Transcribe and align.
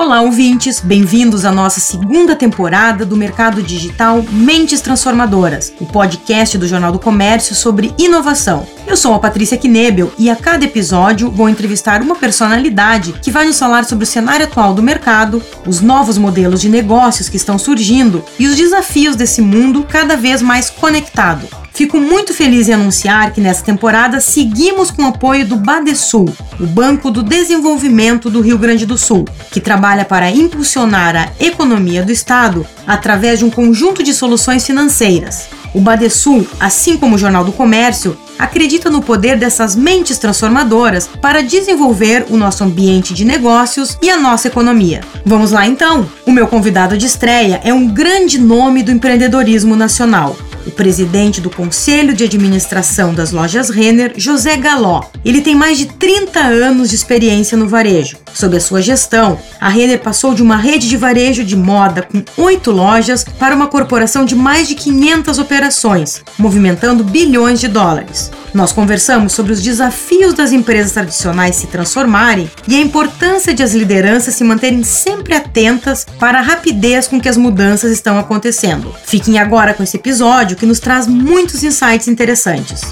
Olá, 0.00 0.22
ouvintes! 0.22 0.80
Bem-vindos 0.80 1.44
à 1.44 1.52
nossa 1.52 1.78
segunda 1.78 2.34
temporada 2.34 3.04
do 3.04 3.14
Mercado 3.14 3.62
Digital 3.62 4.24
Mentes 4.30 4.80
Transformadoras, 4.80 5.74
o 5.78 5.84
podcast 5.84 6.56
do 6.56 6.66
Jornal 6.66 6.90
do 6.90 6.98
Comércio 6.98 7.54
sobre 7.54 7.92
inovação. 7.98 8.66
Eu 8.86 8.96
sou 8.96 9.12
a 9.12 9.18
Patrícia 9.18 9.58
Knebel 9.58 10.10
e 10.16 10.30
a 10.30 10.36
cada 10.36 10.64
episódio 10.64 11.30
vou 11.30 11.50
entrevistar 11.50 12.00
uma 12.00 12.16
personalidade 12.16 13.12
que 13.22 13.30
vai 13.30 13.44
nos 13.44 13.58
falar 13.58 13.84
sobre 13.84 14.04
o 14.04 14.06
cenário 14.06 14.46
atual 14.46 14.72
do 14.72 14.82
mercado, 14.82 15.42
os 15.66 15.82
novos 15.82 16.16
modelos 16.16 16.62
de 16.62 16.70
negócios 16.70 17.28
que 17.28 17.36
estão 17.36 17.58
surgindo 17.58 18.24
e 18.38 18.46
os 18.46 18.56
desafios 18.56 19.16
desse 19.16 19.42
mundo 19.42 19.86
cada 19.86 20.16
vez 20.16 20.40
mais 20.40 20.70
conectado. 20.70 21.59
Fico 21.72 21.98
muito 21.98 22.34
feliz 22.34 22.68
em 22.68 22.74
anunciar 22.74 23.32
que 23.32 23.40
nessa 23.40 23.64
temporada 23.64 24.20
seguimos 24.20 24.90
com 24.90 25.02
o 25.02 25.08
apoio 25.08 25.46
do 25.46 25.56
Badesul, 25.56 26.28
o 26.58 26.66
Banco 26.66 27.10
do 27.10 27.22
Desenvolvimento 27.22 28.28
do 28.28 28.40
Rio 28.40 28.58
Grande 28.58 28.84
do 28.84 28.98
Sul, 28.98 29.24
que 29.50 29.60
trabalha 29.60 30.04
para 30.04 30.30
impulsionar 30.30 31.16
a 31.16 31.28
economia 31.38 32.02
do 32.02 32.12
estado 32.12 32.66
através 32.86 33.38
de 33.38 33.44
um 33.44 33.50
conjunto 33.50 34.02
de 34.02 34.12
soluções 34.12 34.66
financeiras. 34.66 35.48
O 35.72 35.80
Badesul, 35.80 36.46
assim 36.58 36.96
como 36.96 37.14
o 37.14 37.18
Jornal 37.18 37.44
do 37.44 37.52
Comércio, 37.52 38.18
acredita 38.38 38.90
no 38.90 39.00
poder 39.00 39.38
dessas 39.38 39.76
mentes 39.76 40.18
transformadoras 40.18 41.08
para 41.20 41.42
desenvolver 41.42 42.26
o 42.28 42.36
nosso 42.36 42.64
ambiente 42.64 43.14
de 43.14 43.24
negócios 43.24 43.96
e 44.02 44.10
a 44.10 44.16
nossa 44.16 44.48
economia. 44.48 45.02
Vamos 45.24 45.52
lá 45.52 45.66
então! 45.66 46.10
O 46.26 46.32
meu 46.32 46.48
convidado 46.48 46.98
de 46.98 47.06
estreia 47.06 47.60
é 47.62 47.72
um 47.72 47.86
grande 47.86 48.38
nome 48.38 48.82
do 48.82 48.90
empreendedorismo 48.90 49.76
nacional 49.76 50.36
o 50.66 50.70
presidente 50.70 51.40
do 51.40 51.50
Conselho 51.50 52.14
de 52.14 52.24
Administração 52.24 53.14
das 53.14 53.32
Lojas 53.32 53.70
Renner, 53.70 54.12
José 54.16 54.56
Galó. 54.56 55.02
Ele 55.24 55.40
tem 55.40 55.54
mais 55.54 55.78
de 55.78 55.86
30 55.86 56.40
anos 56.40 56.90
de 56.90 56.96
experiência 56.96 57.56
no 57.56 57.68
varejo. 57.68 58.18
Sob 58.32 58.56
a 58.56 58.60
sua 58.60 58.80
gestão, 58.80 59.38
a 59.60 59.68
Renner 59.68 60.00
passou 60.00 60.34
de 60.34 60.42
uma 60.42 60.56
rede 60.56 60.88
de 60.88 60.96
varejo 60.96 61.44
de 61.44 61.56
moda 61.56 62.02
com 62.02 62.22
oito 62.42 62.70
lojas 62.70 63.24
para 63.24 63.54
uma 63.54 63.66
corporação 63.66 64.24
de 64.24 64.34
mais 64.34 64.68
de 64.68 64.74
500 64.74 65.38
operações, 65.38 66.22
movimentando 66.38 67.04
bilhões 67.04 67.60
de 67.60 67.68
dólares. 67.68 68.30
Nós 68.52 68.72
conversamos 68.72 69.32
sobre 69.32 69.52
os 69.52 69.62
desafios 69.62 70.34
das 70.34 70.52
empresas 70.52 70.92
tradicionais 70.92 71.56
se 71.56 71.68
transformarem 71.68 72.50
e 72.66 72.74
a 72.74 72.80
importância 72.80 73.54
de 73.54 73.62
as 73.62 73.74
lideranças 73.74 74.34
se 74.34 74.42
manterem 74.42 74.82
sempre 74.82 75.34
atentas 75.34 76.06
para 76.18 76.38
a 76.38 76.42
rapidez 76.42 77.06
com 77.06 77.20
que 77.20 77.28
as 77.28 77.36
mudanças 77.36 77.92
estão 77.92 78.18
acontecendo. 78.18 78.94
Fiquem 79.04 79.38
agora 79.38 79.72
com 79.72 79.82
esse 79.82 79.96
episódio 79.96 80.49
que 80.56 80.66
nos 80.66 80.80
traz 80.80 81.06
muitos 81.06 81.62
insights 81.62 82.08
interessantes. 82.08 82.82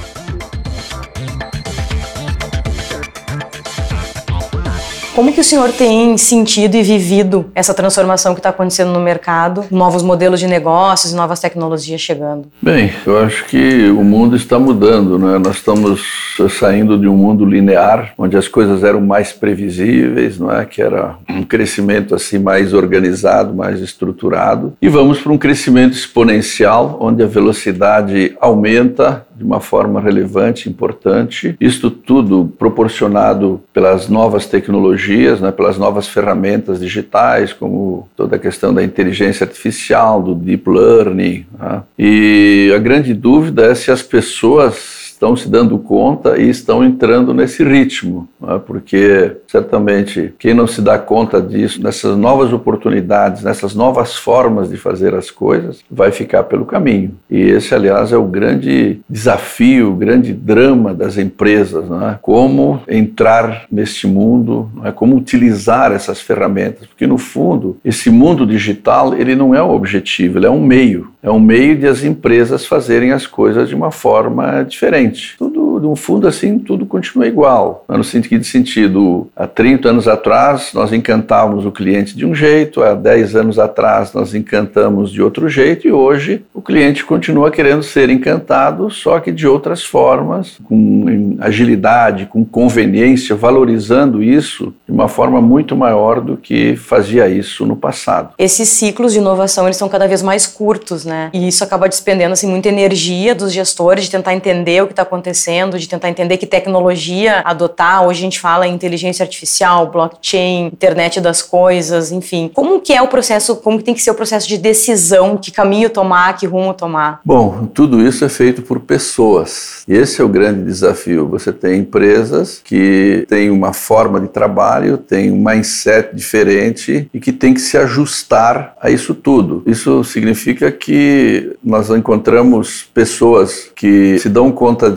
Como 5.18 5.32
que 5.32 5.40
o 5.40 5.44
senhor 5.44 5.72
tem 5.72 6.16
sentido 6.16 6.76
e 6.76 6.82
vivido 6.84 7.50
essa 7.52 7.74
transformação 7.74 8.34
que 8.34 8.38
está 8.38 8.50
acontecendo 8.50 8.92
no 8.92 9.00
mercado, 9.00 9.64
novos 9.68 10.00
modelos 10.00 10.38
de 10.38 10.46
negócios, 10.46 11.12
novas 11.12 11.40
tecnologias 11.40 12.00
chegando? 12.00 12.46
Bem, 12.62 12.92
eu 13.04 13.18
acho 13.18 13.44
que 13.46 13.88
o 13.88 14.04
mundo 14.04 14.36
está 14.36 14.60
mudando, 14.60 15.18
né? 15.18 15.36
Nós 15.38 15.56
estamos 15.56 16.36
saindo 16.56 16.96
de 16.96 17.08
um 17.08 17.16
mundo 17.16 17.44
linear, 17.44 18.12
onde 18.16 18.36
as 18.36 18.46
coisas 18.46 18.84
eram 18.84 19.00
mais 19.00 19.32
previsíveis, 19.32 20.38
não 20.38 20.52
é? 20.52 20.64
Que 20.64 20.80
era 20.80 21.16
um 21.28 21.42
crescimento 21.42 22.14
assim 22.14 22.38
mais 22.38 22.72
organizado, 22.72 23.52
mais 23.52 23.80
estruturado, 23.80 24.74
e 24.80 24.88
vamos 24.88 25.18
para 25.18 25.32
um 25.32 25.38
crescimento 25.38 25.94
exponencial, 25.94 26.96
onde 27.00 27.24
a 27.24 27.26
velocidade 27.26 28.36
aumenta 28.40 29.26
de 29.38 29.44
uma 29.44 29.60
forma 29.60 30.00
relevante, 30.00 30.68
importante. 30.68 31.56
Isto 31.60 31.90
tudo 31.90 32.52
proporcionado 32.58 33.60
pelas 33.72 34.08
novas 34.08 34.46
tecnologias, 34.46 35.40
né, 35.40 35.52
pelas 35.52 35.78
novas 35.78 36.08
ferramentas 36.08 36.80
digitais, 36.80 37.52
como 37.52 38.08
toda 38.16 38.34
a 38.34 38.38
questão 38.38 38.74
da 38.74 38.82
inteligência 38.82 39.44
artificial, 39.44 40.20
do 40.20 40.34
deep 40.34 40.68
learning. 40.68 41.46
Né? 41.58 41.82
E 41.96 42.72
a 42.74 42.78
grande 42.78 43.14
dúvida 43.14 43.66
é 43.66 43.74
se 43.74 43.92
as 43.92 44.02
pessoas 44.02 44.97
estão 45.18 45.36
se 45.36 45.48
dando 45.48 45.76
conta 45.78 46.38
e 46.38 46.48
estão 46.48 46.84
entrando 46.84 47.34
nesse 47.34 47.64
ritmo, 47.64 48.28
né? 48.40 48.60
porque 48.64 49.32
certamente 49.48 50.32
quem 50.38 50.54
não 50.54 50.68
se 50.68 50.80
dá 50.80 50.96
conta 50.96 51.42
disso, 51.42 51.82
nessas 51.82 52.16
novas 52.16 52.52
oportunidades, 52.52 53.42
nessas 53.42 53.74
novas 53.74 54.14
formas 54.14 54.70
de 54.70 54.76
fazer 54.76 55.16
as 55.16 55.28
coisas, 55.28 55.80
vai 55.90 56.12
ficar 56.12 56.44
pelo 56.44 56.64
caminho. 56.64 57.16
E 57.28 57.40
esse, 57.40 57.74
aliás, 57.74 58.12
é 58.12 58.16
o 58.16 58.24
grande 58.24 59.00
desafio, 59.10 59.90
o 59.90 59.96
grande 59.96 60.32
drama 60.32 60.94
das 60.94 61.18
empresas, 61.18 61.88
né? 61.88 62.16
como 62.22 62.80
entrar 62.86 63.64
neste 63.72 64.06
mundo, 64.06 64.70
né? 64.76 64.92
como 64.92 65.16
utilizar 65.16 65.90
essas 65.90 66.20
ferramentas, 66.20 66.86
porque 66.86 67.08
no 67.08 67.18
fundo 67.18 67.76
esse 67.84 68.08
mundo 68.08 68.46
digital 68.46 69.14
ele 69.14 69.34
não 69.34 69.52
é 69.52 69.60
o 69.60 69.70
objetivo, 69.70 70.38
ele 70.38 70.46
é 70.46 70.50
um 70.50 70.62
meio, 70.62 71.10
é 71.20 71.30
um 71.30 71.40
meio 71.40 71.76
de 71.76 71.88
as 71.88 72.04
empresas 72.04 72.64
fazerem 72.64 73.10
as 73.10 73.26
coisas 73.26 73.68
de 73.68 73.74
uma 73.74 73.90
forma 73.90 74.62
diferente 74.62 75.07
diferente. 75.10 75.47
Tudo, 75.78 75.90
no 75.90 75.96
fundo, 75.96 76.26
assim, 76.26 76.58
tudo 76.58 76.84
continua 76.84 77.28
igual. 77.28 77.84
No 77.88 78.02
sentido, 78.02 78.44
sentido, 78.44 79.28
há 79.36 79.46
30 79.46 79.90
anos 79.90 80.08
atrás, 80.08 80.70
nós 80.74 80.92
encantávamos 80.92 81.64
o 81.64 81.70
cliente 81.70 82.16
de 82.16 82.26
um 82.26 82.34
jeito, 82.34 82.82
há 82.82 82.94
10 82.94 83.36
anos 83.36 83.58
atrás, 83.60 84.12
nós 84.12 84.34
encantamos 84.34 85.12
de 85.12 85.22
outro 85.22 85.48
jeito, 85.48 85.86
e 85.86 85.92
hoje 85.92 86.42
o 86.52 86.60
cliente 86.60 87.04
continua 87.04 87.50
querendo 87.50 87.84
ser 87.84 88.10
encantado, 88.10 88.90
só 88.90 89.20
que 89.20 89.30
de 89.30 89.46
outras 89.46 89.84
formas, 89.84 90.58
com 90.64 91.36
agilidade, 91.38 92.26
com 92.26 92.44
conveniência, 92.44 93.36
valorizando 93.36 94.20
isso 94.20 94.74
de 94.84 94.92
uma 94.92 95.06
forma 95.06 95.40
muito 95.40 95.76
maior 95.76 96.20
do 96.20 96.36
que 96.36 96.74
fazia 96.74 97.28
isso 97.28 97.64
no 97.64 97.76
passado. 97.76 98.30
Esses 98.36 98.68
ciclos 98.68 99.12
de 99.12 99.20
inovação, 99.20 99.66
eles 99.66 99.76
são 99.76 99.88
cada 99.88 100.08
vez 100.08 100.22
mais 100.22 100.44
curtos, 100.44 101.04
né? 101.04 101.30
E 101.32 101.46
isso 101.46 101.62
acaba 101.62 101.88
despendendo, 101.88 102.32
assim, 102.32 102.48
muita 102.48 102.68
energia 102.68 103.32
dos 103.32 103.52
gestores 103.52 104.04
de 104.04 104.10
tentar 104.10 104.34
entender 104.34 104.82
o 104.82 104.86
que 104.86 104.92
está 104.92 105.02
acontecendo, 105.02 105.67
de 105.76 105.88
tentar 105.88 106.08
entender 106.08 106.36
que 106.38 106.46
tecnologia 106.46 107.40
adotar. 107.44 108.06
Hoje 108.06 108.20
a 108.20 108.22
gente 108.22 108.40
fala 108.40 108.66
em 108.66 108.74
inteligência 108.74 109.22
artificial, 109.22 109.90
blockchain, 109.90 110.66
internet 110.66 111.20
das 111.20 111.42
coisas, 111.42 112.12
enfim. 112.12 112.50
Como 112.54 112.80
que 112.80 112.92
é 112.92 113.02
o 113.02 113.08
processo, 113.08 113.56
como 113.56 113.78
que 113.78 113.84
tem 113.84 113.94
que 113.94 114.00
ser 114.00 114.10
o 114.10 114.14
processo 114.14 114.48
de 114.48 114.56
decisão, 114.56 115.36
que 115.36 115.50
caminho 115.50 115.90
tomar, 115.90 116.36
que 116.36 116.46
rumo 116.46 116.72
tomar? 116.72 117.20
Bom, 117.24 117.66
tudo 117.74 118.00
isso 118.00 118.24
é 118.24 118.28
feito 118.28 118.62
por 118.62 118.80
pessoas. 118.80 119.82
E 119.86 119.94
esse 119.94 120.20
é 120.20 120.24
o 120.24 120.28
grande 120.28 120.64
desafio. 120.64 121.28
Você 121.28 121.52
tem 121.52 121.80
empresas 121.80 122.62
que 122.64 123.26
têm 123.28 123.50
uma 123.50 123.72
forma 123.72 124.20
de 124.20 124.28
trabalho, 124.28 124.96
têm 124.96 125.30
um 125.32 125.42
mindset 125.42 126.14
diferente 126.14 127.08
e 127.12 127.20
que 127.20 127.32
tem 127.32 127.52
que 127.52 127.60
se 127.60 127.76
ajustar 127.76 128.74
a 128.80 128.90
isso 128.90 129.14
tudo. 129.14 129.62
Isso 129.66 130.04
significa 130.04 130.70
que 130.70 131.56
nós 131.62 131.90
encontramos 131.90 132.88
pessoas 132.94 133.70
que 133.74 134.18
se 134.18 134.28
dão 134.28 134.50
conta 134.52 134.78
conta 134.78 134.90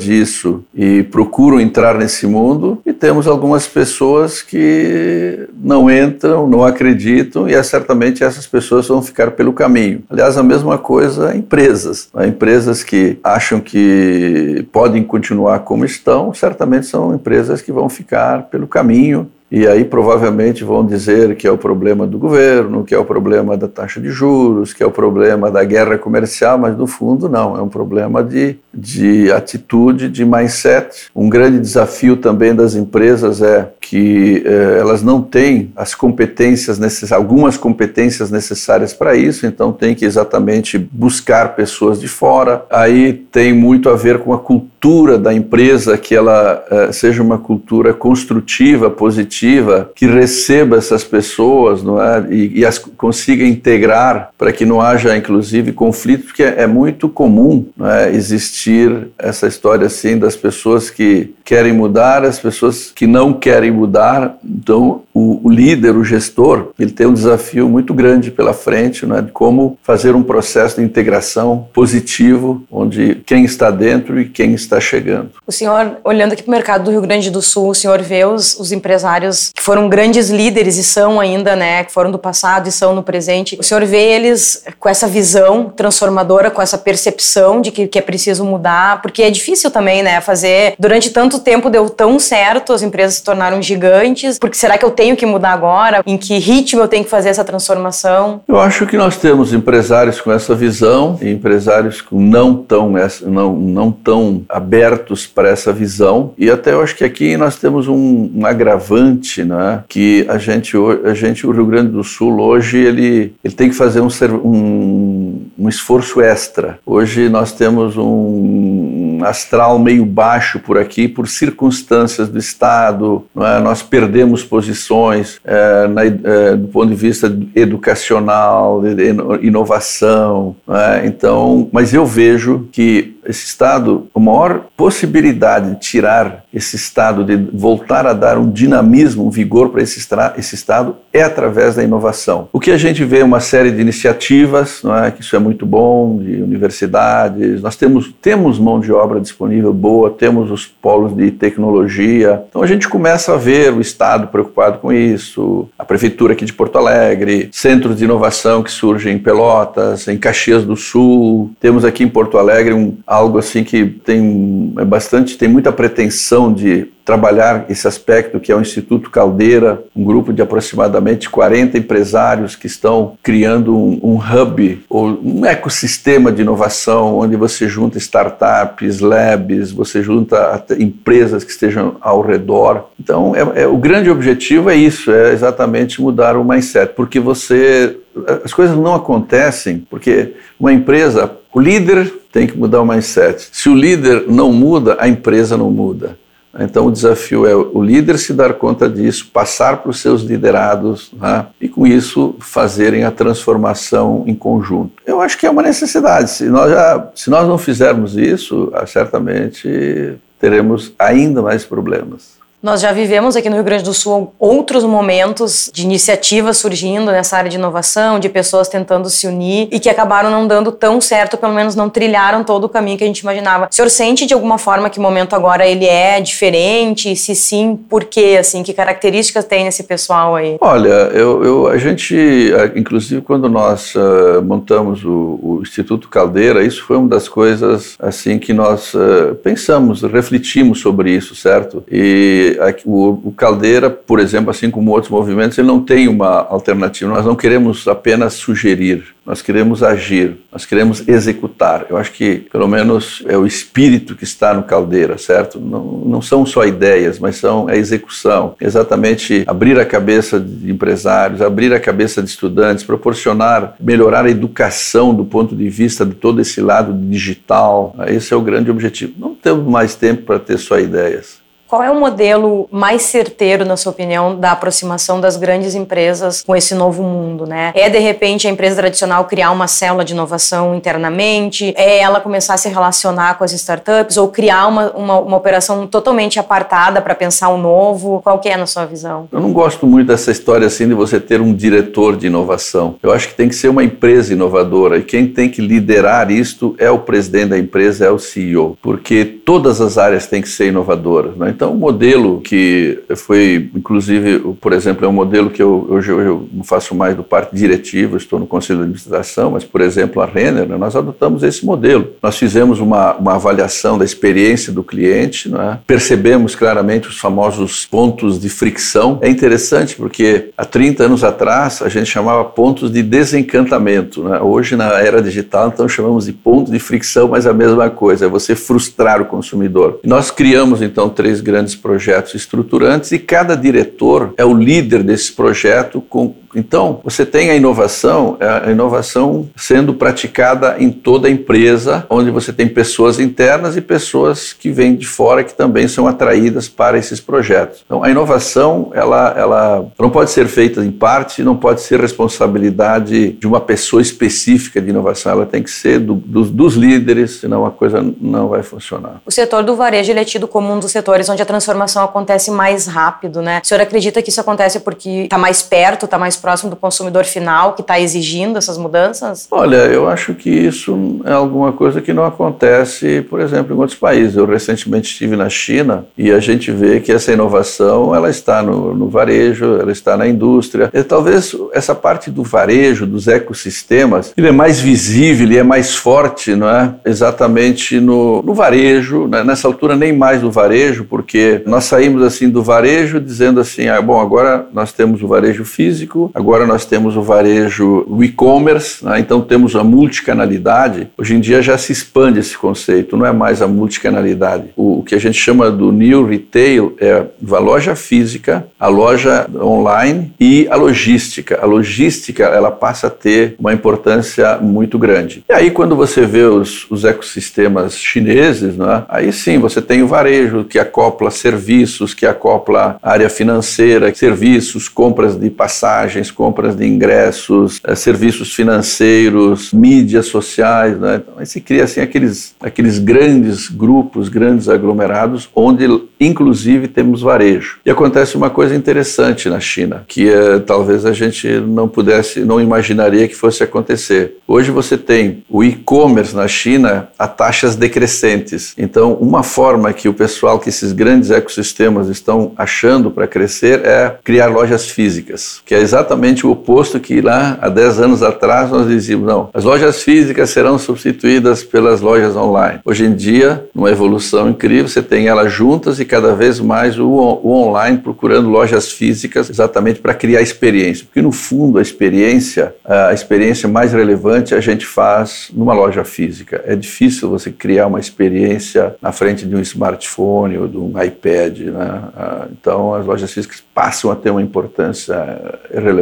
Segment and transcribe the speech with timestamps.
[0.73, 7.53] e procuram entrar nesse mundo, e temos algumas pessoas que não entram, não acreditam, e
[7.53, 10.03] é certamente essas pessoas vão ficar pelo caminho.
[10.09, 12.09] Aliás, a mesma coisa empresas.
[12.13, 12.27] Né?
[12.27, 18.67] Empresas que acham que podem continuar como estão, certamente são empresas que vão ficar pelo
[18.67, 23.03] caminho e aí provavelmente vão dizer que é o problema do governo, que é o
[23.03, 27.27] problema da taxa de juros, que é o problema da guerra comercial, mas no fundo
[27.27, 31.09] não, é um problema de, de atitude, de mindset.
[31.13, 36.79] Um grande desafio também das empresas é que eh, elas não têm as competências
[37.11, 42.65] algumas competências necessárias para isso, então tem que exatamente buscar pessoas de fora.
[42.69, 44.70] Aí tem muito a ver com a cultura
[45.17, 52.01] da empresa, que ela eh, seja uma cultura construtiva, positiva que receba essas pessoas não
[52.01, 52.25] é?
[52.31, 57.07] e, e as consiga integrar para que não haja, inclusive, conflito, porque é, é muito
[57.07, 58.09] comum é?
[58.09, 64.37] existir essa história assim das pessoas que querem mudar, as pessoas que não querem mudar.
[64.41, 69.21] Então, o, o líder, o gestor, ele tem um desafio muito grande pela frente, né,
[69.21, 74.79] de como fazer um processo de integração positivo, onde quem está dentro e quem está
[74.79, 75.31] chegando.
[75.45, 78.23] O senhor, olhando aqui para o mercado do Rio Grande do Sul, o senhor vê
[78.23, 82.69] os, os empresários que foram grandes líderes e são ainda, né, que foram do passado
[82.69, 83.57] e são no presente.
[83.59, 88.01] O senhor vê eles com essa visão transformadora, com essa percepção de que, que é
[88.01, 90.75] preciso mudar, porque é difícil também, né, fazer.
[90.79, 94.91] Durante tanto tempo deu tão certo, as empresas se tornaram gigantes, porque será que eu
[94.91, 96.01] tenho que mudar agora?
[96.05, 98.41] Em que ritmo eu tenho que fazer essa transformação?
[98.47, 102.93] Eu acho que nós temos empresários com essa visão e empresários não tão,
[103.23, 106.33] não, não tão abertos para essa visão.
[106.37, 109.83] E até eu acho que aqui nós temos um, um agravante, né?
[109.87, 113.75] Que a gente, a gente, o Rio Grande do Sul, hoje, ele, ele tem que
[113.75, 114.09] fazer um,
[114.43, 116.79] um, um esforço extra.
[116.85, 123.59] Hoje nós temos um astral meio baixo por aqui, por circunstâncias do Estado, é?
[123.59, 128.81] nós perdemos posições é, na, é, do ponto de vista educacional,
[129.41, 130.55] inovação.
[130.67, 131.05] É?
[131.05, 137.35] Então, mas eu vejo que esse Estado, a maior possibilidade de tirar esse Estado, de
[137.35, 140.05] voltar a dar um dinamismo, um vigor para esse,
[140.37, 142.49] esse Estado, é através da inovação.
[142.51, 145.11] O que a gente vê é uma série de iniciativas, não é?
[145.11, 150.09] que isso é muito bom, de universidades, nós temos, temos mão de obra disponível boa,
[150.09, 154.91] temos os polos de tecnologia, então a gente começa a ver o Estado preocupado com
[154.91, 160.17] isso, a Prefeitura aqui de Porto Alegre, centros de inovação que surgem em Pelotas, em
[160.17, 165.37] Caxias do Sul, temos aqui em Porto Alegre um algo assim que tem é bastante,
[165.37, 170.41] tem muita pretensão de trabalhar esse aspecto que é o Instituto Caldeira, um grupo de
[170.41, 177.35] aproximadamente 40 empresários que estão criando um, um hub ou um ecossistema de inovação onde
[177.35, 182.89] você junta startups, labs, você junta empresas que estejam ao redor.
[182.99, 187.97] Então, é, é, o grande objetivo é isso, é exatamente mudar o mindset, porque você
[188.43, 193.49] as coisas não acontecem porque uma empresa, o líder tem que mudar o mindset.
[193.51, 196.17] Se o líder não muda, a empresa não muda.
[196.59, 201.11] Então o desafio é o líder se dar conta disso, passar para os seus liderados
[201.13, 201.45] né?
[201.59, 205.01] e com isso fazerem a transformação em conjunto.
[205.05, 206.29] Eu acho que é uma necessidade.
[206.29, 212.40] Se nós, já, se nós não fizermos isso, certamente teremos ainda mais problemas.
[212.61, 217.35] Nós já vivemos aqui no Rio Grande do Sul outros momentos de iniciativas surgindo nessa
[217.35, 221.37] área de inovação, de pessoas tentando se unir e que acabaram não dando tão certo,
[221.37, 223.67] pelo menos não trilharam todo o caminho que a gente imaginava.
[223.71, 227.15] O senhor sente de alguma forma que o momento agora ele é diferente?
[227.15, 228.37] Se sim, por quê?
[228.39, 230.57] Assim, que características tem esse pessoal aí?
[230.61, 232.15] Olha, eu, eu a gente,
[232.75, 238.37] inclusive quando nós uh, montamos o, o, Instituto Caldeira, isso foi uma das coisas assim
[238.37, 241.83] que nós uh, pensamos, refletimos sobre isso, certo?
[241.91, 242.50] E
[242.85, 247.13] o, Caldeira, por exemplo, assim como outros movimentos, ele não tem uma alternativa.
[247.13, 251.85] Nós não queremos apenas sugerir, nós queremos agir, nós queremos executar.
[251.89, 255.59] Eu acho que, pelo menos, é o espírito que está no Caldeira, certo?
[255.59, 258.55] Não, não são só ideias, mas são a execução.
[258.59, 265.13] Exatamente abrir a cabeça de empresários, abrir a cabeça de estudantes, proporcionar, melhorar a educação
[265.13, 267.95] do ponto de vista de todo esse lado digital.
[268.07, 269.13] Esse é o grande objetivo.
[269.17, 271.40] Não temos mais tempo para ter só ideias.
[271.71, 276.53] Qual é o modelo mais certeiro, na sua opinião, da aproximação das grandes empresas com
[276.53, 277.71] esse novo mundo, né?
[277.73, 281.73] É de repente a empresa tradicional criar uma célula de inovação internamente?
[281.77, 285.87] É ela começar a se relacionar com as startups ou criar uma, uma, uma operação
[285.87, 288.19] totalmente apartada para pensar o um novo?
[288.21, 289.29] Qual que é na sua visão?
[289.31, 292.95] Eu não gosto muito dessa história assim de você ter um diretor de inovação.
[293.01, 296.75] Eu acho que tem que ser uma empresa inovadora e quem tem que liderar isto
[296.77, 300.67] é o presidente da empresa, é o CEO, porque todas as áreas têm que ser
[300.67, 301.55] inovadoras, né?
[301.61, 306.49] Então, o modelo que foi, inclusive, por exemplo, é um modelo que eu, hoje, eu
[306.51, 310.25] não faço mais do parte diretiva, estou no conselho de administração, mas, por exemplo, a
[310.25, 312.13] Renner, né, nós adotamos esse modelo.
[312.19, 318.39] Nós fizemos uma, uma avaliação da experiência do cliente, né, percebemos claramente os famosos pontos
[318.39, 319.19] de fricção.
[319.21, 324.23] É interessante porque há 30 anos atrás a gente chamava pontos de desencantamento.
[324.23, 324.39] Né?
[324.39, 328.27] Hoje, na era digital, então chamamos de ponto de fricção, mas a mesma coisa, é
[328.27, 329.99] você frustrar o consumidor.
[330.03, 336.01] Nós criamos, então, três grandes projetos estruturantes e cada diretor é o líder desse projeto
[336.01, 342.05] com Então, você tem a inovação, é, a inovação sendo praticada em toda a empresa,
[342.09, 346.67] onde você tem pessoas internas e pessoas que vêm de fora que também são atraídas
[346.67, 347.83] para esses projetos.
[347.85, 353.33] Então, a inovação, ela, ela não pode ser feita em parte, não pode ser responsabilidade
[353.33, 357.65] de uma pessoa específica de inovação, ela tem que ser do, dos, dos líderes, senão
[357.65, 359.21] a coisa não vai funcionar.
[359.25, 362.85] O setor do varejo é tido como um dos setores onde a transformação acontece mais
[362.87, 363.61] rápido, né?
[363.63, 367.23] O senhor acredita que isso acontece porque está mais perto, está mais próximo do consumidor
[367.23, 369.47] final, que está exigindo essas mudanças?
[369.51, 373.97] Olha, eu acho que isso é alguma coisa que não acontece, por exemplo, em outros
[373.97, 374.35] países.
[374.35, 378.93] Eu recentemente estive na China e a gente vê que essa inovação ela está no,
[378.93, 380.89] no varejo, ela está na indústria.
[380.93, 385.95] E talvez essa parte do varejo, dos ecossistemas, ele é mais visível, ele é mais
[385.95, 386.93] forte, não é?
[387.05, 389.43] Exatamente no, no varejo, né?
[389.43, 394.01] nessa altura nem mais do varejo, porque nós saímos assim do varejo dizendo assim, ah,
[394.01, 399.19] bom, agora nós temos o varejo físico, agora nós temos o varejo o e-commerce, né?
[399.19, 401.07] então temos a multicanalidade.
[401.17, 404.65] Hoje em dia já se expande esse conceito, não é mais a multicanalidade.
[404.75, 409.47] O, o que a gente chama do new retail é a loja física, a loja
[409.55, 411.59] online e a logística.
[411.61, 415.43] A logística ela passa a ter uma importância muito grande.
[415.49, 419.03] E aí quando você vê os, os ecossistemas chineses, né?
[419.09, 425.35] aí sim você tem o varejo que acopla serviços, que acopla área financeira, serviços, compras
[425.35, 425.49] de
[426.21, 431.21] passagens, compras de ingressos, eh, serviços financeiros, mídias sociais, né?
[431.21, 435.87] Então, aí se cria assim aqueles, aqueles grandes grupos, grandes aglomerados, onde
[436.19, 437.79] inclusive temos varejo.
[437.85, 442.61] E acontece uma coisa interessante na China, que é, talvez a gente não pudesse, não
[442.61, 444.37] imaginaria que fosse acontecer.
[444.47, 448.73] Hoje você tem o e-commerce na China a taxas decrescentes.
[448.77, 454.17] Então, uma forma que o pessoal, que esses grandes ecossistemas estão achando para crescer é
[454.23, 456.10] criar lojas físicas, que é exatamente
[456.45, 460.77] o oposto que lá há 10 anos atrás nós dizíamos, não, as lojas físicas serão
[460.77, 462.79] substituídas pelas lojas online.
[462.83, 467.07] Hoje em dia, numa evolução incrível, você tem elas juntas e cada vez mais o,
[467.07, 473.13] o online procurando lojas físicas exatamente para criar experiência, porque no fundo a experiência, a
[473.13, 476.61] experiência mais relevante a gente faz numa loja física.
[476.65, 481.59] É difícil você criar uma experiência na frente de um smartphone ou de um iPad,
[481.59, 482.01] né?
[482.15, 485.15] Ah, então as lojas físicas passam a ter uma importância
[485.73, 486.00] relevante.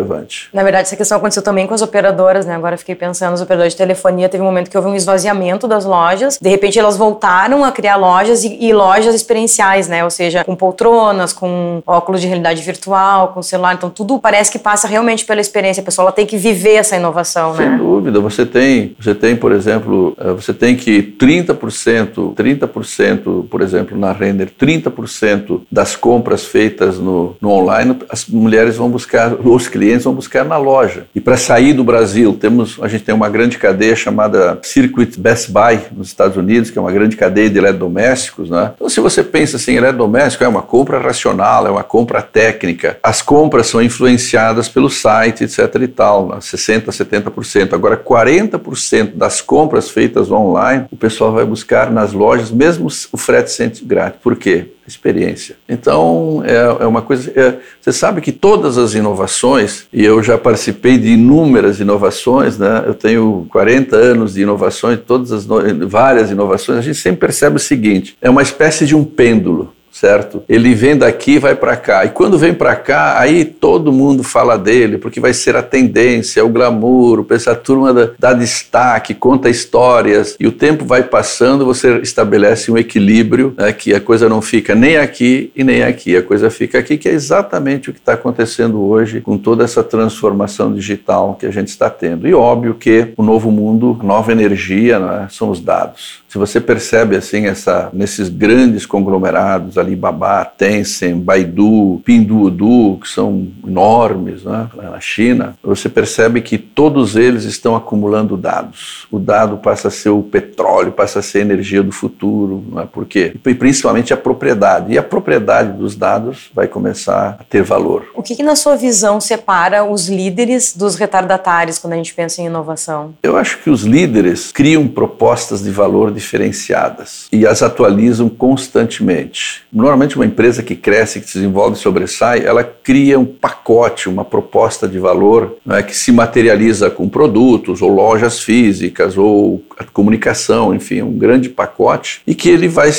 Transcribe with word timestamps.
Na 0.54 0.64
verdade, 0.64 0.84
essa 0.84 0.96
questão 0.96 1.18
aconteceu 1.18 1.44
também 1.44 1.68
com 1.68 1.74
as 1.74 1.82
operadoras, 1.82 2.46
né? 2.46 2.56
Agora 2.56 2.78
fiquei 2.78 2.96
pensando, 2.96 3.34
os 3.34 3.42
operadores 3.42 3.74
de 3.74 3.78
telefonia 3.78 4.30
teve 4.30 4.42
um 4.42 4.46
momento 4.46 4.70
que 4.70 4.78
houve 4.78 4.90
um 4.90 4.96
esvaziamento 4.96 5.68
das 5.68 5.86
lojas, 5.86 6.38
de 6.42 6.50
repente 6.50 6.78
elas 6.80 6.98
voltaram 6.98 7.64
a 7.64 7.72
criar 7.72 7.96
lojas 7.96 8.44
e, 8.44 8.58
e 8.60 8.74
lojas 8.74 9.16
experienciais, 9.16 9.88
né? 9.88 10.04
Ou 10.04 10.10
seja, 10.10 10.44
com 10.44 10.56
poltronas, 10.56 11.34
com 11.34 11.82
óculos 11.86 12.22
de 12.22 12.28
realidade 12.28 12.62
virtual, 12.62 13.30
com 13.30 13.42
celular, 13.42 13.76
então 13.76 13.90
tudo 13.90 14.20
parece 14.20 14.52
que 14.52 14.60
passa 14.60 14.88
realmente 14.88 15.26
pela 15.26 15.42
experiência, 15.42 15.82
a 15.82 15.84
pessoa 15.84 16.06
ela 16.06 16.12
tem 16.12 16.26
que 16.26 16.38
viver 16.38 16.76
essa 16.76 16.96
inovação, 16.96 17.56
Sem 17.56 17.66
né? 17.66 17.78
Sem 17.78 17.78
dúvida, 17.78 18.20
você 18.20 18.46
tem, 18.46 18.96
você 19.00 19.16
tem, 19.16 19.36
por 19.36 19.52
exemplo, 19.52 20.16
eh, 20.20 20.34
você 20.34 20.54
tem 20.54 20.76
que 20.76 21.02
30%, 21.02 22.34
30%, 22.34 23.48
por 23.48 23.62
exemplo, 23.62 23.98
na 23.98 24.12
Render, 24.12 24.50
30% 24.60 25.62
das 25.72 25.96
compras 25.96 26.46
feitas 26.46 26.98
no, 26.98 27.36
no 27.42 27.50
online, 27.50 27.98
as 28.10 28.26
mulheres 28.28 28.78
vão 28.78 28.90
buscar, 28.90 29.34
os 29.34 29.68
clientes 29.68 29.89
vão 29.98 30.14
buscar 30.14 30.46
na 30.46 30.58
loja. 30.58 31.06
E 31.14 31.20
para 31.20 31.38
sair 31.38 31.74
do 31.74 31.84
Brasil, 31.84 32.38
temos, 32.40 32.78
a 32.82 32.88
gente 32.88 33.04
tem 33.04 33.14
uma 33.16 33.30
grande 33.30 33.58
cadeia 33.58 33.96
chamada 33.96 34.60
Circuit 34.64 35.20
Best 35.20 35.52
Buy 35.52 35.80
nos 35.96 36.08
Estados 36.08 36.38
Unidos, 36.38 36.70
que 36.70 36.78
é 36.78 36.82
uma 36.82 36.92
grande 36.92 37.16
cadeia 37.16 37.50
de 37.50 37.58
eletrodomésticos, 37.58 38.50
né? 38.50 38.72
Então, 38.76 38.90
se 38.90 39.00
você 39.00 39.24
pensa 39.24 39.58
assim, 39.58 39.76
eletrodoméstico 39.76 40.44
é 40.44 40.48
uma 40.48 40.62
compra 40.62 41.00
racional, 41.00 41.68
é 41.68 41.70
uma 41.70 41.84
compra 41.84 42.22
técnica. 42.22 42.98
As 43.02 43.22
compras 43.22 43.68
são 43.68 43.82
influenciadas 43.82 44.68
pelo 44.68 44.90
site, 44.90 45.44
etc 45.44 45.76
e 45.82 45.88
tal, 45.88 46.28
né? 46.28 46.38
60, 46.40 46.92
70%. 46.92 47.74
Agora, 47.74 47.98
40% 47.98 49.14
das 49.16 49.42
compras 49.42 49.90
feitas 49.90 50.32
online, 50.32 50.86
o 50.92 50.98
pessoal 50.98 51.32
vai 51.32 51.46
buscar 51.46 51.92
nas 51.92 52.14
lojas, 52.14 52.52
mesmo 52.52 52.88
o 53.12 53.18
frete 53.18 53.52
sente 53.52 53.84
grátis. 53.84 54.20
Por 54.22 54.36
quê? 54.36 54.68
Experiência. 54.90 55.56
Então, 55.68 56.44
é, 56.46 56.84
é 56.84 56.86
uma 56.86 57.02
coisa. 57.02 57.32
É, 57.36 57.56
você 57.80 57.94
sabe 57.94 58.22
que 58.22 58.32
todas 58.32 58.78
as 58.78 58.94
inovações, 58.94 59.86
e 59.94 60.04
eu 60.04 60.22
já 60.22 60.38
participei 60.38 60.98
de 60.98 61.10
inúmeras 61.10 61.80
inovações, 61.80 62.58
né? 62.58 62.84
eu 62.86 62.94
tenho 62.94 63.46
40 63.50 63.96
anos 63.96 64.34
de 64.34 64.42
inovações, 64.42 65.00
todas 65.06 65.32
as 65.32 65.46
várias 65.46 66.32
inovações, 66.32 66.80
a 66.80 66.82
gente 66.82 66.98
sempre 66.98 67.22
percebe 67.22 67.56
o 67.56 67.60
seguinte: 67.60 68.18
é 68.22 68.30
uma 68.30 68.42
espécie 68.42 68.86
de 68.86 68.96
um 68.96 69.04
pêndulo 69.04 69.74
certo? 69.92 70.44
Ele 70.48 70.74
vem 70.74 70.98
daqui 70.98 71.40
vai 71.40 71.56
para 71.56 71.76
cá. 71.76 72.06
E 72.06 72.10
quando 72.10 72.38
vem 72.38 72.54
para 72.54 72.76
cá, 72.76 73.20
aí 73.20 73.46
todo 73.46 73.92
mundo 73.92 74.24
fala 74.24 74.58
dele, 74.58 74.98
porque 74.98 75.20
vai 75.20 75.34
ser 75.34 75.56
a 75.56 75.64
tendência, 75.64 76.44
o 76.44 76.50
glamour, 76.50 77.26
essa 77.30 77.56
turma 77.56 77.94
dá, 77.94 78.10
dá 78.18 78.34
destaque, 78.34 79.14
conta 79.14 79.50
histórias, 79.50 80.36
e 80.40 80.48
o 80.48 80.52
tempo 80.52 80.86
vai 80.86 81.04
passando, 81.04 81.66
você 81.66 81.98
estabelece 82.00 82.72
um 82.72 82.78
equilíbrio, 82.78 83.54
né, 83.58 83.72
que 83.74 83.94
a 83.94 84.00
coisa 84.00 84.30
não 84.30 84.42
fica 84.42 84.74
nem 84.76 84.98
aqui 84.98 85.52
e 85.56 85.64
nem 85.64 85.84
aqui, 85.84 86.16
a 86.16 86.24
coisa 86.24 86.50
fica 86.50 86.80
aqui, 86.80 86.98
que 86.98 87.10
é 87.10 87.14
exatamente 87.14 87.90
o 87.90 87.94
que 87.94 88.00
está 88.00 88.14
acontecendo 88.14 88.82
hoje 88.82 89.22
com 89.22 89.38
toda 89.38 89.64
essa 89.64 89.84
transformação 89.84 90.74
digital 90.74 91.36
que 91.40 91.46
a 91.46 91.52
gente 91.52 91.70
está 91.70 91.90
tendo. 91.90 92.28
E 92.28 92.34
óbvio 92.34 92.76
que 92.76 93.10
o 93.18 93.24
novo 93.24 93.52
mundo, 93.52 94.00
nova 94.04 94.32
energia, 94.32 95.00
né, 95.00 95.28
são 95.30 95.50
os 95.50 95.60
dados. 95.60 96.19
Se 96.30 96.38
você 96.38 96.62
percebe 96.62 97.16
assim 97.16 97.48
essa 97.48 97.90
nesses 97.92 98.30
grandes 98.30 98.86
conglomerados, 98.86 99.80
Alibaba, 99.80 100.46
Tencent, 100.46 101.16
Baidu, 101.16 102.00
Pinduoduo, 102.06 103.00
que 103.00 103.10
são 103.10 103.48
enormes 103.68 104.44
né, 104.44 104.70
na 104.76 105.00
China, 105.00 105.58
você 105.64 105.90
percebe 105.90 106.42
que 106.42 106.60
todos 106.60 107.16
eles 107.16 107.46
estão 107.46 107.76
acumulando 107.76 108.38
dados. 108.38 109.08
O 109.10 109.18
dado 109.18 109.58
passa 109.58 109.88
a 109.88 109.92
ser 109.92 110.10
o 110.10 110.22
petróleo, 110.22 110.92
passa 110.92 111.18
a 111.18 111.22
ser 111.24 111.40
a 111.40 111.42
energia 111.42 111.82
do 111.82 111.92
futuro, 111.92 112.64
não 112.72 112.84
é? 112.84 112.86
Por 112.86 113.08
quê? 113.08 113.34
E 113.44 113.56
principalmente 113.56 114.14
a 114.14 114.18
propriedade. 114.18 114.94
E 114.94 115.00
a 115.00 115.04
propriedade 115.04 115.76
dos 115.80 115.96
dados 115.96 116.52
vai 116.54 116.68
começar 116.68 117.38
a 117.40 117.44
ter 117.44 117.64
valor. 117.64 118.06
O 118.14 118.22
que, 118.22 118.36
que 118.36 118.44
na 118.44 118.56
sua 118.56 118.76
visão 118.76 119.20
separa 119.20 119.84
os 119.84 120.08
líderes 120.08 120.76
dos 120.76 120.96
retardatários 120.96 121.80
quando 121.80 121.94
a 121.94 121.96
gente 121.98 122.14
pensa 122.14 122.40
em 122.40 122.46
inovação? 122.46 123.16
Eu 123.24 123.36
acho 123.36 123.58
que 123.64 123.70
os 123.72 123.82
líderes 123.82 124.52
criam 124.52 124.88
propostas 124.88 125.64
de 125.64 125.72
valor 125.72 126.12
diferenciadas 126.20 127.28
e 127.32 127.46
as 127.46 127.62
atualizam 127.62 128.30
constantemente. 128.30 129.64
Normalmente, 129.72 130.16
uma 130.16 130.26
empresa 130.26 130.62
que 130.64 130.76
cresce, 130.76 131.20
que 131.20 131.28
se 131.28 131.40
desenvolve 131.40 131.78
e 131.78 131.80
sobressai, 131.80 132.46
ela 132.46 132.64
cria 132.64 133.20
um 133.20 133.26
pacote, 133.26 134.10
uma 134.10 134.26
proposta 134.26 134.88
de 134.88 135.00
valor 135.00 135.58
né, 135.66 135.82
que 135.82 135.96
se 135.96 136.12
materializa 136.12 136.90
com 136.90 137.08
produtos, 137.08 137.82
ou 137.82 137.90
lojas 137.90 138.40
físicas, 138.40 139.18
ou 139.18 139.64
comunicação, 139.94 140.74
enfim, 140.74 141.02
um 141.02 141.18
grande 141.18 141.50
pacote, 141.50 142.22
e 142.26 142.36
que 142.36 142.50
ele 142.50 142.68
vai, 142.68 142.92